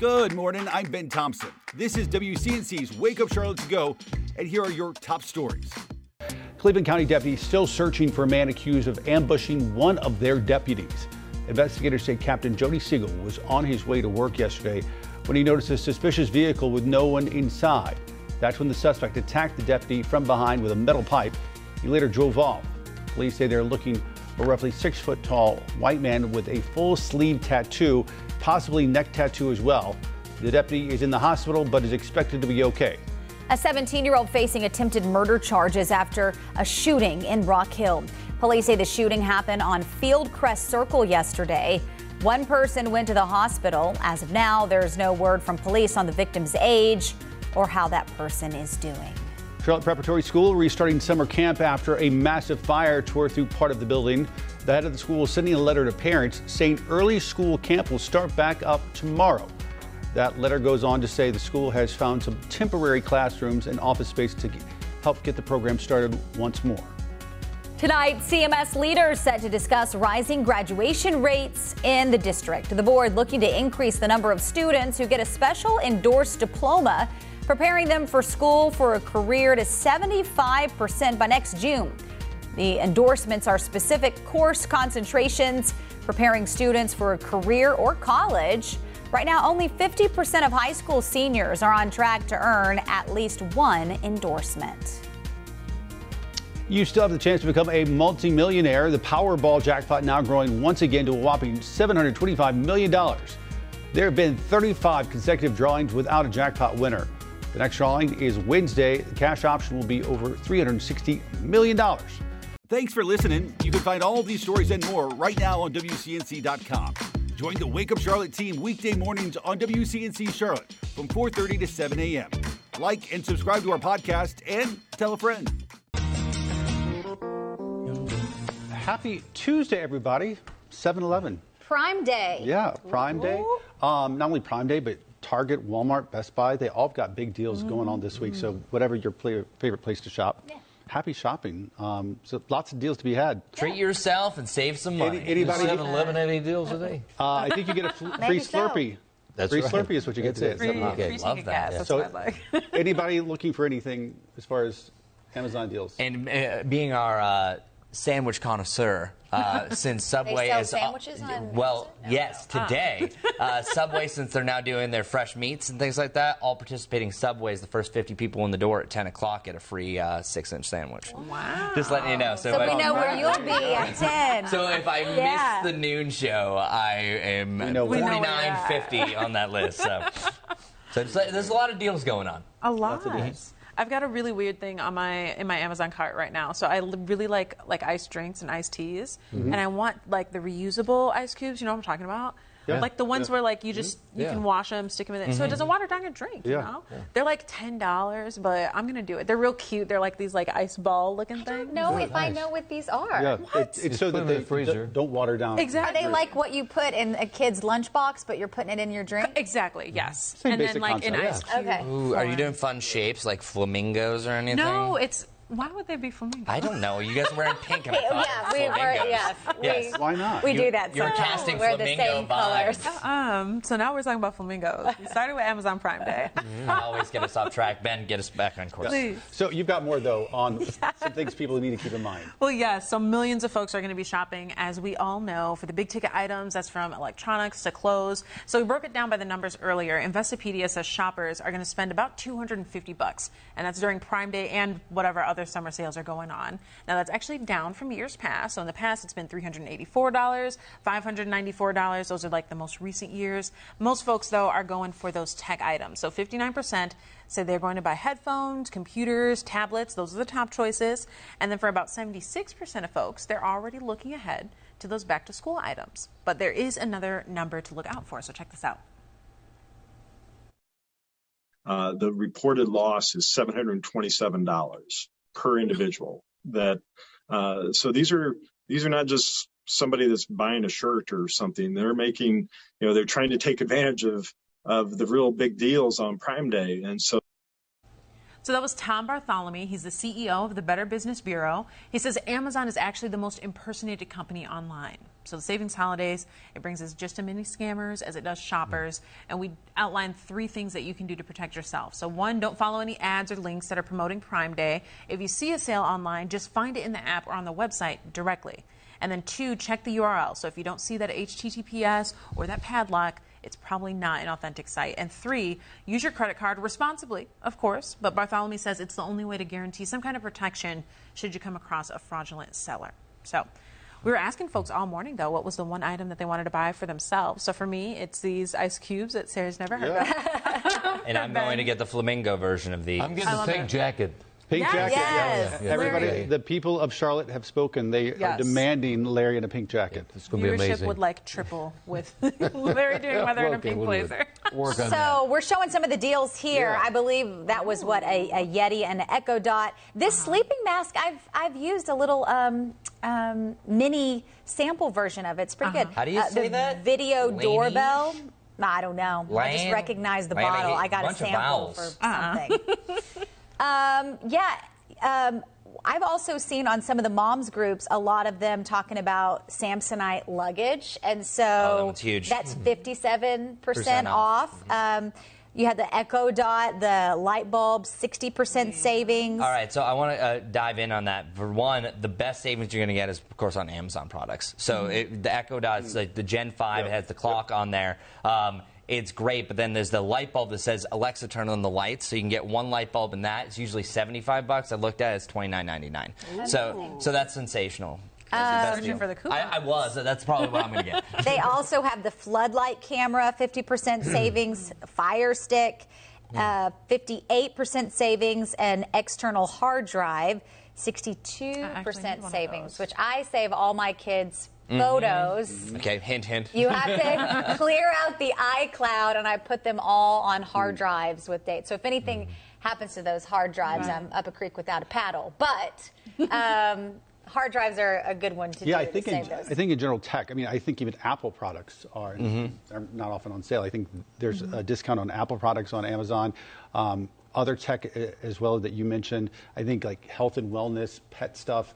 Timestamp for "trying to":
283.04-283.38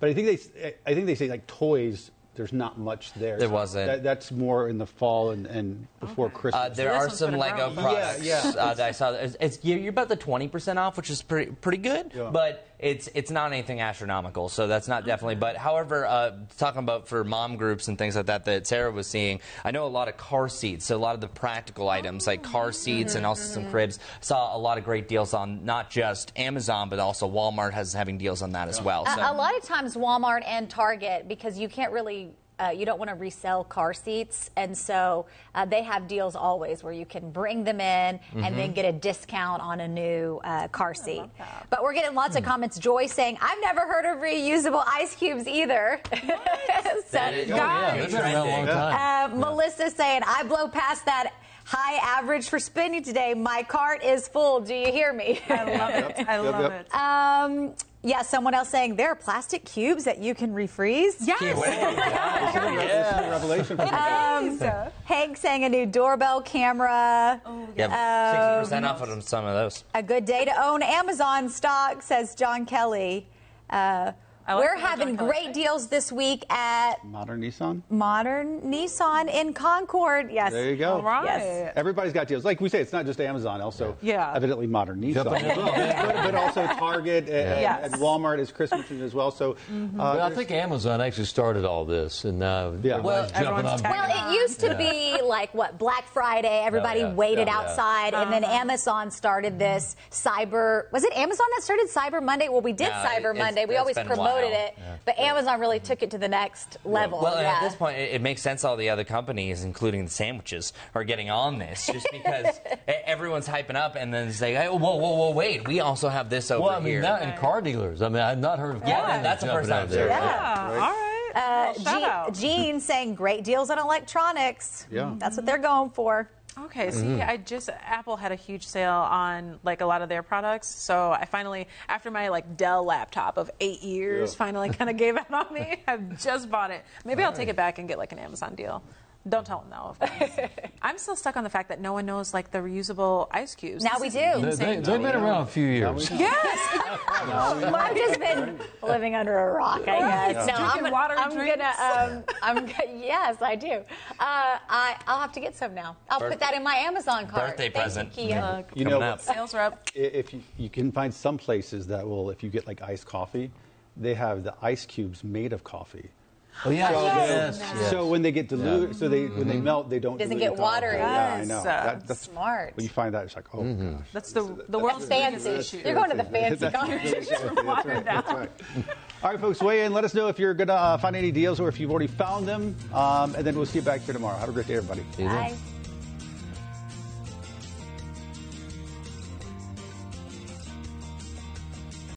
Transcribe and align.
But 0.00 0.08
I 0.10 0.14
think 0.14 0.26
they 0.26 0.34
s- 0.34 0.74
I 0.84 0.94
think 0.94 1.06
they 1.06 1.14
say 1.14 1.28
like 1.28 1.46
toys. 1.46 2.10
There's 2.36 2.52
not 2.52 2.78
much 2.78 3.12
there. 3.14 3.38
There 3.38 3.48
wasn't. 3.48 3.86
That, 3.86 4.02
that's 4.02 4.30
more 4.30 4.68
in 4.68 4.78
the 4.78 4.86
fall 4.86 5.30
and, 5.30 5.46
and 5.46 5.86
before 6.00 6.30
Christmas. 6.30 6.62
Uh, 6.62 6.68
there 6.70 6.92
this 6.92 7.02
are 7.02 7.10
some 7.10 7.36
Lego 7.36 7.72
products 7.74 8.22
Yeah, 8.24 8.52
yeah. 8.54 8.60
Uh, 8.60 8.74
that 8.74 8.86
I 8.86 8.92
saw. 8.92 9.12
It's, 9.12 9.36
it's 9.40 9.58
you're 9.62 9.78
you're 9.78 9.90
about 9.90 10.08
the 10.08 10.16
twenty 10.16 10.48
percent 10.48 10.78
off, 10.78 10.96
which 10.96 11.10
is 11.10 11.22
pretty 11.22 11.50
pretty 11.50 11.78
good. 11.78 12.12
Yeah. 12.14 12.30
But 12.32 12.66
it's 12.78 13.08
it's 13.14 13.30
not 13.30 13.52
anything 13.52 13.80
astronomical, 13.80 14.48
so 14.48 14.66
that's 14.66 14.88
not 14.88 15.06
definitely. 15.06 15.36
But 15.36 15.56
however, 15.56 16.06
uh, 16.06 16.32
talking 16.58 16.80
about 16.80 17.08
for 17.08 17.24
mom 17.24 17.56
groups 17.56 17.88
and 17.88 17.96
things 17.96 18.16
like 18.16 18.26
that 18.26 18.44
that 18.44 18.66
Sarah 18.66 18.90
was 18.90 19.06
seeing, 19.06 19.40
I 19.64 19.70
know 19.70 19.86
a 19.86 19.88
lot 19.88 20.08
of 20.08 20.16
car 20.16 20.48
seats, 20.48 20.86
so 20.86 20.96
a 20.96 20.98
lot 20.98 21.14
of 21.14 21.20
the 21.20 21.28
practical 21.28 21.88
items 21.88 22.26
like 22.26 22.42
car 22.42 22.72
seats 22.72 23.14
and 23.14 23.24
also 23.24 23.42
some 23.54 23.70
cribs. 23.70 23.98
Saw 24.20 24.56
a 24.56 24.58
lot 24.58 24.78
of 24.78 24.84
great 24.84 25.08
deals 25.08 25.34
on 25.34 25.64
not 25.64 25.90
just 25.90 26.32
Amazon, 26.36 26.88
but 26.88 26.98
also 26.98 27.30
Walmart 27.30 27.72
has 27.72 27.92
having 27.92 28.18
deals 28.18 28.42
on 28.42 28.52
that 28.52 28.68
as 28.68 28.80
well. 28.82 29.06
So. 29.06 29.20
A, 29.20 29.32
a 29.32 29.34
lot 29.34 29.56
of 29.56 29.62
times, 29.64 29.96
Walmart 29.96 30.42
and 30.46 30.68
Target, 30.68 31.28
because 31.28 31.58
you 31.58 31.68
can't 31.68 31.92
really. 31.92 32.34
Uh, 32.58 32.70
you 32.70 32.86
don't 32.86 32.98
want 32.98 33.10
to 33.10 33.14
resell 33.14 33.64
car 33.64 33.92
seats, 33.92 34.50
and 34.56 34.76
so 34.76 35.26
uh, 35.54 35.66
they 35.66 35.82
have 35.82 36.08
deals 36.08 36.34
always 36.34 36.82
where 36.82 36.92
you 36.92 37.04
can 37.04 37.30
bring 37.30 37.64
them 37.64 37.82
in 37.82 38.18
and 38.34 38.56
then 38.56 38.72
get 38.72 38.86
a 38.86 38.92
discount 38.92 39.60
on 39.60 39.80
a 39.80 39.86
new 39.88 40.40
uh, 40.42 40.66
car 40.68 40.94
seat. 40.94 41.20
But 41.68 41.82
we're 41.82 41.92
getting 41.92 42.14
lots 42.14 42.34
of 42.34 42.44
comments. 42.44 42.78
Joy 42.78 43.08
saying, 43.08 43.36
"I've 43.42 43.60
never 43.60 43.80
heard 43.82 44.06
of 44.06 44.22
reusable 44.22 44.82
ice 44.86 45.14
cubes 45.14 45.46
either." 45.46 46.00
so, 46.14 46.18
That 47.12 47.34
is- 47.34 47.50
Oh, 47.50 47.56
yeah, 47.56 47.96
they've 47.98 48.10
been 48.10 48.20
around 48.22 48.34
a 48.34 48.38
long 48.38 48.46
trending. 48.64 48.74
time. 48.74 49.32
uh, 49.32 49.36
Melissa 49.36 49.90
saying, 49.90 50.22
"I 50.26 50.42
blow 50.44 50.68
past 50.68 51.04
that." 51.04 51.32
High 51.68 51.96
average 51.96 52.48
for 52.48 52.60
spending 52.60 53.02
today. 53.02 53.34
My 53.34 53.64
cart 53.64 54.04
is 54.04 54.28
full. 54.28 54.60
Do 54.60 54.72
you 54.72 54.92
hear 54.92 55.12
me? 55.12 55.40
I 55.48 55.64
love 55.76 55.90
it. 55.90 56.28
I 56.28 56.36
Yep, 56.40 56.44
love 56.44 56.62
yep. 56.72 56.86
it. 56.86 56.94
Um, 56.94 57.74
yeah, 58.06 58.22
someone 58.22 58.54
else 58.54 58.68
saying 58.68 58.94
there 58.94 59.10
are 59.10 59.16
plastic 59.16 59.64
cubes 59.64 60.04
that 60.04 60.18
you 60.18 60.32
can 60.34 60.54
refreeze. 60.54 61.16
Yes. 61.20 61.40
This 61.40 61.58
is 61.58 61.64
a 62.54 62.60
re- 62.60 62.76
this 62.76 63.06
is 63.08 63.26
a 63.26 63.30
revelation. 63.30 63.76
For 63.76 63.84
me. 63.84 63.90
Hank 65.04 65.36
saying 65.36 65.64
a 65.64 65.68
new 65.68 65.86
doorbell 65.86 66.40
camera. 66.40 67.40
Yeah, 67.76 68.60
sixty 68.60 68.70
percent 68.70 68.86
off 68.86 69.02
of 69.02 69.22
some 69.24 69.44
of 69.44 69.54
those. 69.54 69.84
A 69.94 70.02
good 70.02 70.24
day 70.24 70.44
to 70.44 70.64
own 70.64 70.82
Amazon 70.82 71.48
stock, 71.48 72.00
says 72.00 72.34
John 72.36 72.64
Kelly. 72.64 73.26
Uh, 73.68 73.74
I 73.74 74.14
like 74.48 74.56
we're 74.58 74.76
having 74.76 75.16
great 75.16 75.52
deals 75.52 75.88
this 75.88 76.12
week 76.12 76.44
at 76.52 77.04
Modern 77.04 77.40
Nissan. 77.40 77.82
Modern 77.90 78.60
Nissan 78.62 79.32
in 79.32 79.52
Concord. 79.52 80.30
Yes. 80.30 80.52
There 80.52 80.70
you 80.70 80.76
go. 80.76 80.94
All 80.94 81.02
right. 81.02 81.24
Yes. 81.24 81.72
Everybody's 81.76 82.12
got 82.12 82.28
deals. 82.28 82.44
Like 82.44 82.60
we 82.60 82.68
say, 82.68 82.80
it's 82.80 82.92
not 82.92 83.06
just 83.06 83.20
Amazon. 83.20 83.60
Also, 83.60 83.96
Yeah. 84.02 84.32
evidently 84.34 84.66
modern 84.66 85.00
Nissan, 85.00 85.14
Jump 85.14 85.26
in 85.38 85.44
as 85.46 85.56
but, 85.56 86.14
but 86.24 86.34
also 86.34 86.66
Target 86.66 87.28
uh, 87.28 87.32
and, 87.32 87.60
Yes. 87.60 87.80
and 87.92 87.94
Walmart, 88.02 88.38
as 88.38 88.52
Chris 88.52 88.70
mentioned 88.70 89.02
as 89.02 89.14
well. 89.14 89.30
So, 89.30 89.52
uh, 89.52 89.56
But 89.92 90.20
uh, 90.20 90.26
I 90.26 90.30
think 90.34 90.50
Amazon 90.50 91.00
actually 91.00 91.24
started 91.26 91.64
all 91.64 91.84
this, 91.84 92.24
and 92.24 92.38
now 92.38 92.74
Yeah. 92.82 92.98
Well, 93.00 93.28
jumping 93.30 93.66
on. 93.66 93.82
Well, 93.82 94.30
it 94.30 94.34
used 94.34 94.60
to 94.60 94.74
be 94.76 95.20
like 95.22 95.52
what 95.54 95.78
Black 95.78 96.06
Friday. 96.08 96.62
Everybody 96.64 97.02
Oh, 97.02 97.08
yeah. 97.08 97.14
waited 97.14 97.48
Yeah, 97.48 97.62
yeah. 97.62 97.68
outside, 97.70 98.14
and 98.14 98.32
then 98.32 98.44
Amazon 98.44 99.10
started 99.10 99.58
this 99.58 99.96
mm-hmm. 100.10 100.28
Cyber. 100.28 100.90
Was 100.92 101.04
it 101.04 101.12
Amazon 101.16 101.46
that 101.56 101.62
started 101.62 101.88
Cyber 101.88 102.22
Monday? 102.22 102.48
Well, 102.48 102.60
we 102.60 102.72
did 102.72 102.88
No, 102.88 102.94
Cyber 102.94 103.30
it's- 103.34 103.38
Monday. 103.38 103.64
We 103.66 103.76
always 103.76 103.94
been 103.96 104.06
a 104.10 104.14
promoted 104.36 104.52
while. 104.76 104.94
it, 104.94 105.00
but 105.04 105.18
Amazon 105.18 105.60
really 105.60 105.80
took 105.80 106.02
it 106.02 106.10
to 106.12 106.18
the 106.18 106.28
next 106.28 106.78
level. 106.84 107.20
Well, 107.22 107.40
yeah. 107.40 107.52
at 107.54 107.60
this 107.62 107.74
point, 107.74 107.98
it, 107.98 108.14
it 108.14 108.22
makes 108.22 108.42
sense 108.42 108.64
all 108.64 108.76
the 108.76 108.90
other 108.90 109.04
companies, 109.04 109.64
including 109.64 110.04
the 110.04 110.10
sandwiches, 110.10 110.72
are 110.94 111.04
getting 111.04 111.30
on 111.30 111.58
this 111.58 111.86
just 111.86 112.06
because 112.12 112.60
e- 112.88 112.92
everyone's 113.04 113.48
hyping 113.48 113.76
up 113.76 113.96
and 113.96 114.12
then 114.12 114.32
say, 114.32 114.54
hey, 114.54 114.68
whoa, 114.68 114.76
whoa, 114.78 114.96
whoa, 115.16 115.30
wait, 115.32 115.66
we 115.66 115.80
also 115.80 116.08
have 116.08 116.30
this 116.30 116.50
over 116.50 116.62
Well, 116.64 116.72
I 116.76 116.78
mean, 116.78 116.86
here. 116.94 117.02
that 117.02 117.22
and 117.22 117.38
car 117.38 117.60
dealers. 117.60 118.02
I 118.02 118.08
mean, 118.08 118.22
I've 118.22 118.38
not 118.38 118.58
heard 118.58 118.76
of 118.76 118.82
car 118.82 118.90
Yeah, 118.90 119.06
dealers 119.06 119.22
that's 119.22 119.40
the 119.42 119.46
jumping 119.48 119.60
first 119.68 119.70
time 119.70 119.88
there. 119.88 120.10
I've 120.12 120.22
Yeah. 120.22 120.68
All 120.70 120.76
right. 120.78 121.02
Uh, 121.34 121.72
Well, 121.84 122.00
shout 122.00 122.34
Gene. 122.34 122.50
Gene 122.64 122.80
saying 122.80 123.14
great 123.14 123.44
deals 123.44 123.68
on 123.70 123.78
electronics. 123.78 124.86
Yeah. 124.90 125.14
That's 125.18 125.36
what 125.36 125.44
they're 125.46 125.58
going 125.58 125.90
for. 125.90 126.30
Okay, 126.58 126.90
see, 126.90 127.02
Mm-hmm. 127.02 127.28
I 127.30 127.36
just 127.36 127.68
Apple 127.68 128.16
had 128.16 128.32
a 128.32 128.34
huge 128.34 128.66
sale 128.66 128.90
on 128.92 129.58
like 129.62 129.82
a 129.82 129.86
lot 129.86 130.00
of 130.00 130.08
their 130.08 130.22
products, 130.22 130.68
so 130.68 131.12
I 131.12 131.26
finally, 131.26 131.68
after 131.88 132.10
my 132.10 132.28
like 132.28 132.56
Dell 132.56 132.82
laptop 132.84 133.36
of 133.36 133.50
eight 133.60 133.82
years, 133.82 134.32
Yeah. 134.32 134.38
finally 134.38 134.70
kind 134.70 134.88
of 134.88 134.96
gave 134.96 135.16
out 135.16 135.30
on 135.32 135.52
me. 135.52 135.82
I 135.88 135.98
just 135.98 136.50
bought 136.50 136.70
it. 136.70 136.82
Maybe 137.04 137.22
I'll 137.22 137.32
take 137.32 137.48
it 137.48 137.56
back 137.56 137.78
and 137.78 137.86
get 137.86 137.98
like 137.98 138.12
an 138.12 138.18
Amazon 138.18 138.54
deal. 138.54 138.82
Don't 139.28 139.44
tell 139.46 139.60
them 139.60 139.70
though. 139.70 139.96
Of 140.00 140.18
course. 140.18 140.48
I'm 140.82 140.98
still 140.98 141.16
stuck 141.16 141.36
on 141.36 141.42
the 141.42 141.50
fact 141.50 141.68
that 141.70 141.80
no 141.80 141.92
one 141.92 142.06
knows 142.06 142.32
like 142.32 142.52
the 142.52 142.58
reusable 142.58 143.26
ice 143.32 143.54
cubes. 143.56 143.82
Now 143.82 143.94
This 143.98 144.00
we 144.00 144.08
do. 144.10 144.14
They, 144.18 144.30
insane 144.50 144.76
they, 144.78 144.82
to 144.82 144.90
have 144.92 145.02
been 145.02 145.16
around 145.16 145.42
a 145.42 145.46
few 145.46 145.66
years. 145.66 146.10
Yes. 146.10 146.78
I've 147.08 147.96
just 147.96 148.20
been 148.20 148.58
living 148.82 149.14
under 149.14 149.36
a 149.36 149.52
rock, 149.52 149.82
I 149.88 149.98
guess. 150.32 150.46
No, 150.46 150.56
Drinking 150.56 150.86
I'm, 150.86 150.92
water 150.92 151.14
and 151.14 151.22
I'm 151.24 151.34
drinks. 151.34 151.56
gonna. 151.56 152.14
Um, 152.18 152.24
I'm. 152.42 152.66
Yes, 153.00 153.36
I 153.42 153.56
do. 153.56 153.72
Uh, 153.72 153.82
I, 154.20 154.96
I'll 155.06 155.20
have 155.20 155.32
to 155.32 155.40
get 155.40 155.56
some 155.56 155.74
now. 155.74 155.96
I'll 156.08 156.20
put 156.20 156.38
that 156.40 156.54
in 156.54 156.62
my 156.62 156.74
Amazon 156.76 157.26
cart. 157.26 157.50
Birthday 157.50 157.64
Thank 157.70 157.74
present. 157.74 158.08
You, 158.16 158.28
Kia. 158.28 158.64
You 158.74 158.84
know, 158.84 159.00
up. 159.00 159.20
Sales 159.20 159.54
rep. 159.54 159.88
i- 159.96 159.98
if 159.98 160.32
you, 160.32 160.40
you 160.56 160.70
can 160.70 160.92
find 160.92 161.12
some 161.12 161.36
places 161.38 161.86
that 161.88 162.06
will, 162.06 162.30
if 162.30 162.42
you 162.42 162.50
get 162.50 162.66
like 162.66 162.80
iced 162.82 163.06
coffee, 163.06 163.50
they 163.96 164.14
have 164.14 164.44
the 164.44 164.54
ice 164.62 164.86
cubes 164.86 165.24
made 165.24 165.52
of 165.52 165.64
coffee. 165.64 166.10
Oh, 166.64 166.70
yeah. 166.70 166.90
Yes. 166.90 167.58
yes. 167.60 167.72
yes. 167.78 167.90
So 167.90 168.06
when 168.06 168.22
they 168.22 168.32
get 168.32 168.48
diluted, 168.48 168.96
so 168.96 169.08
they 169.08 169.26
when 169.26 169.46
they 169.46 169.58
melt, 169.60 169.90
they 169.90 169.98
don't 169.98 170.16
Doesn't 170.16 170.36
dilute 170.38 170.56
get 170.56 170.56
the 170.56 170.62
alcohol. 170.62 170.80
watery. 170.90 170.98
Yeah, 170.98 171.34
I 171.34 171.38
Yes. 171.38 171.48
know. 171.48 171.62
That, 171.62 172.06
that's 172.06 172.20
Smart. 172.20 172.76
When 172.76 172.84
you 172.84 172.88
find 172.90 173.14
that, 173.14 173.24
it's 173.24 173.36
like, 173.36 173.54
oh 173.54 173.62
gosh. 173.62 174.06
That's 174.12 174.32
the 174.32 174.64
the 174.68 174.78
world's 174.78 175.06
Fancy. 175.06 175.48
biggest 175.50 175.74
issue. 175.74 175.84
You're 175.86 175.94
going 175.94 176.10
to 176.10 176.16
the 176.16 176.24
fancy 176.24 176.56
That's- 176.60 176.80
conversation. 176.82 177.66
Watered 177.66 178.04
down. 178.04 178.48
All 179.22 179.30
right, 179.30 179.40
folks, 179.40 179.60
weigh 179.60 179.84
in. 179.84 179.92
Let 179.92 180.04
us 180.04 180.14
know 180.14 180.28
if 180.28 180.38
you're 180.38 180.54
going 180.54 180.68
to 180.68 180.74
uh, 180.74 180.98
find 180.98 181.14
any 181.16 181.30
deals 181.32 181.58
or 181.60 181.68
if 181.68 181.78
you've 181.80 181.90
already 181.90 182.06
found 182.06 182.46
them. 182.48 182.74
Um, 182.92 183.34
and 183.34 183.46
then 183.46 183.56
we'll 183.56 183.66
see 183.66 183.78
you 183.78 183.84
back 183.84 184.00
here 184.02 184.14
tomorrow. 184.14 184.36
Have 184.38 184.48
a 184.48 184.52
great 184.52 184.66
day, 184.66 184.76
everybody. 184.76 185.02
See 185.16 185.22
you 185.22 185.28
then. 185.28 185.50
Bye. 185.52 185.56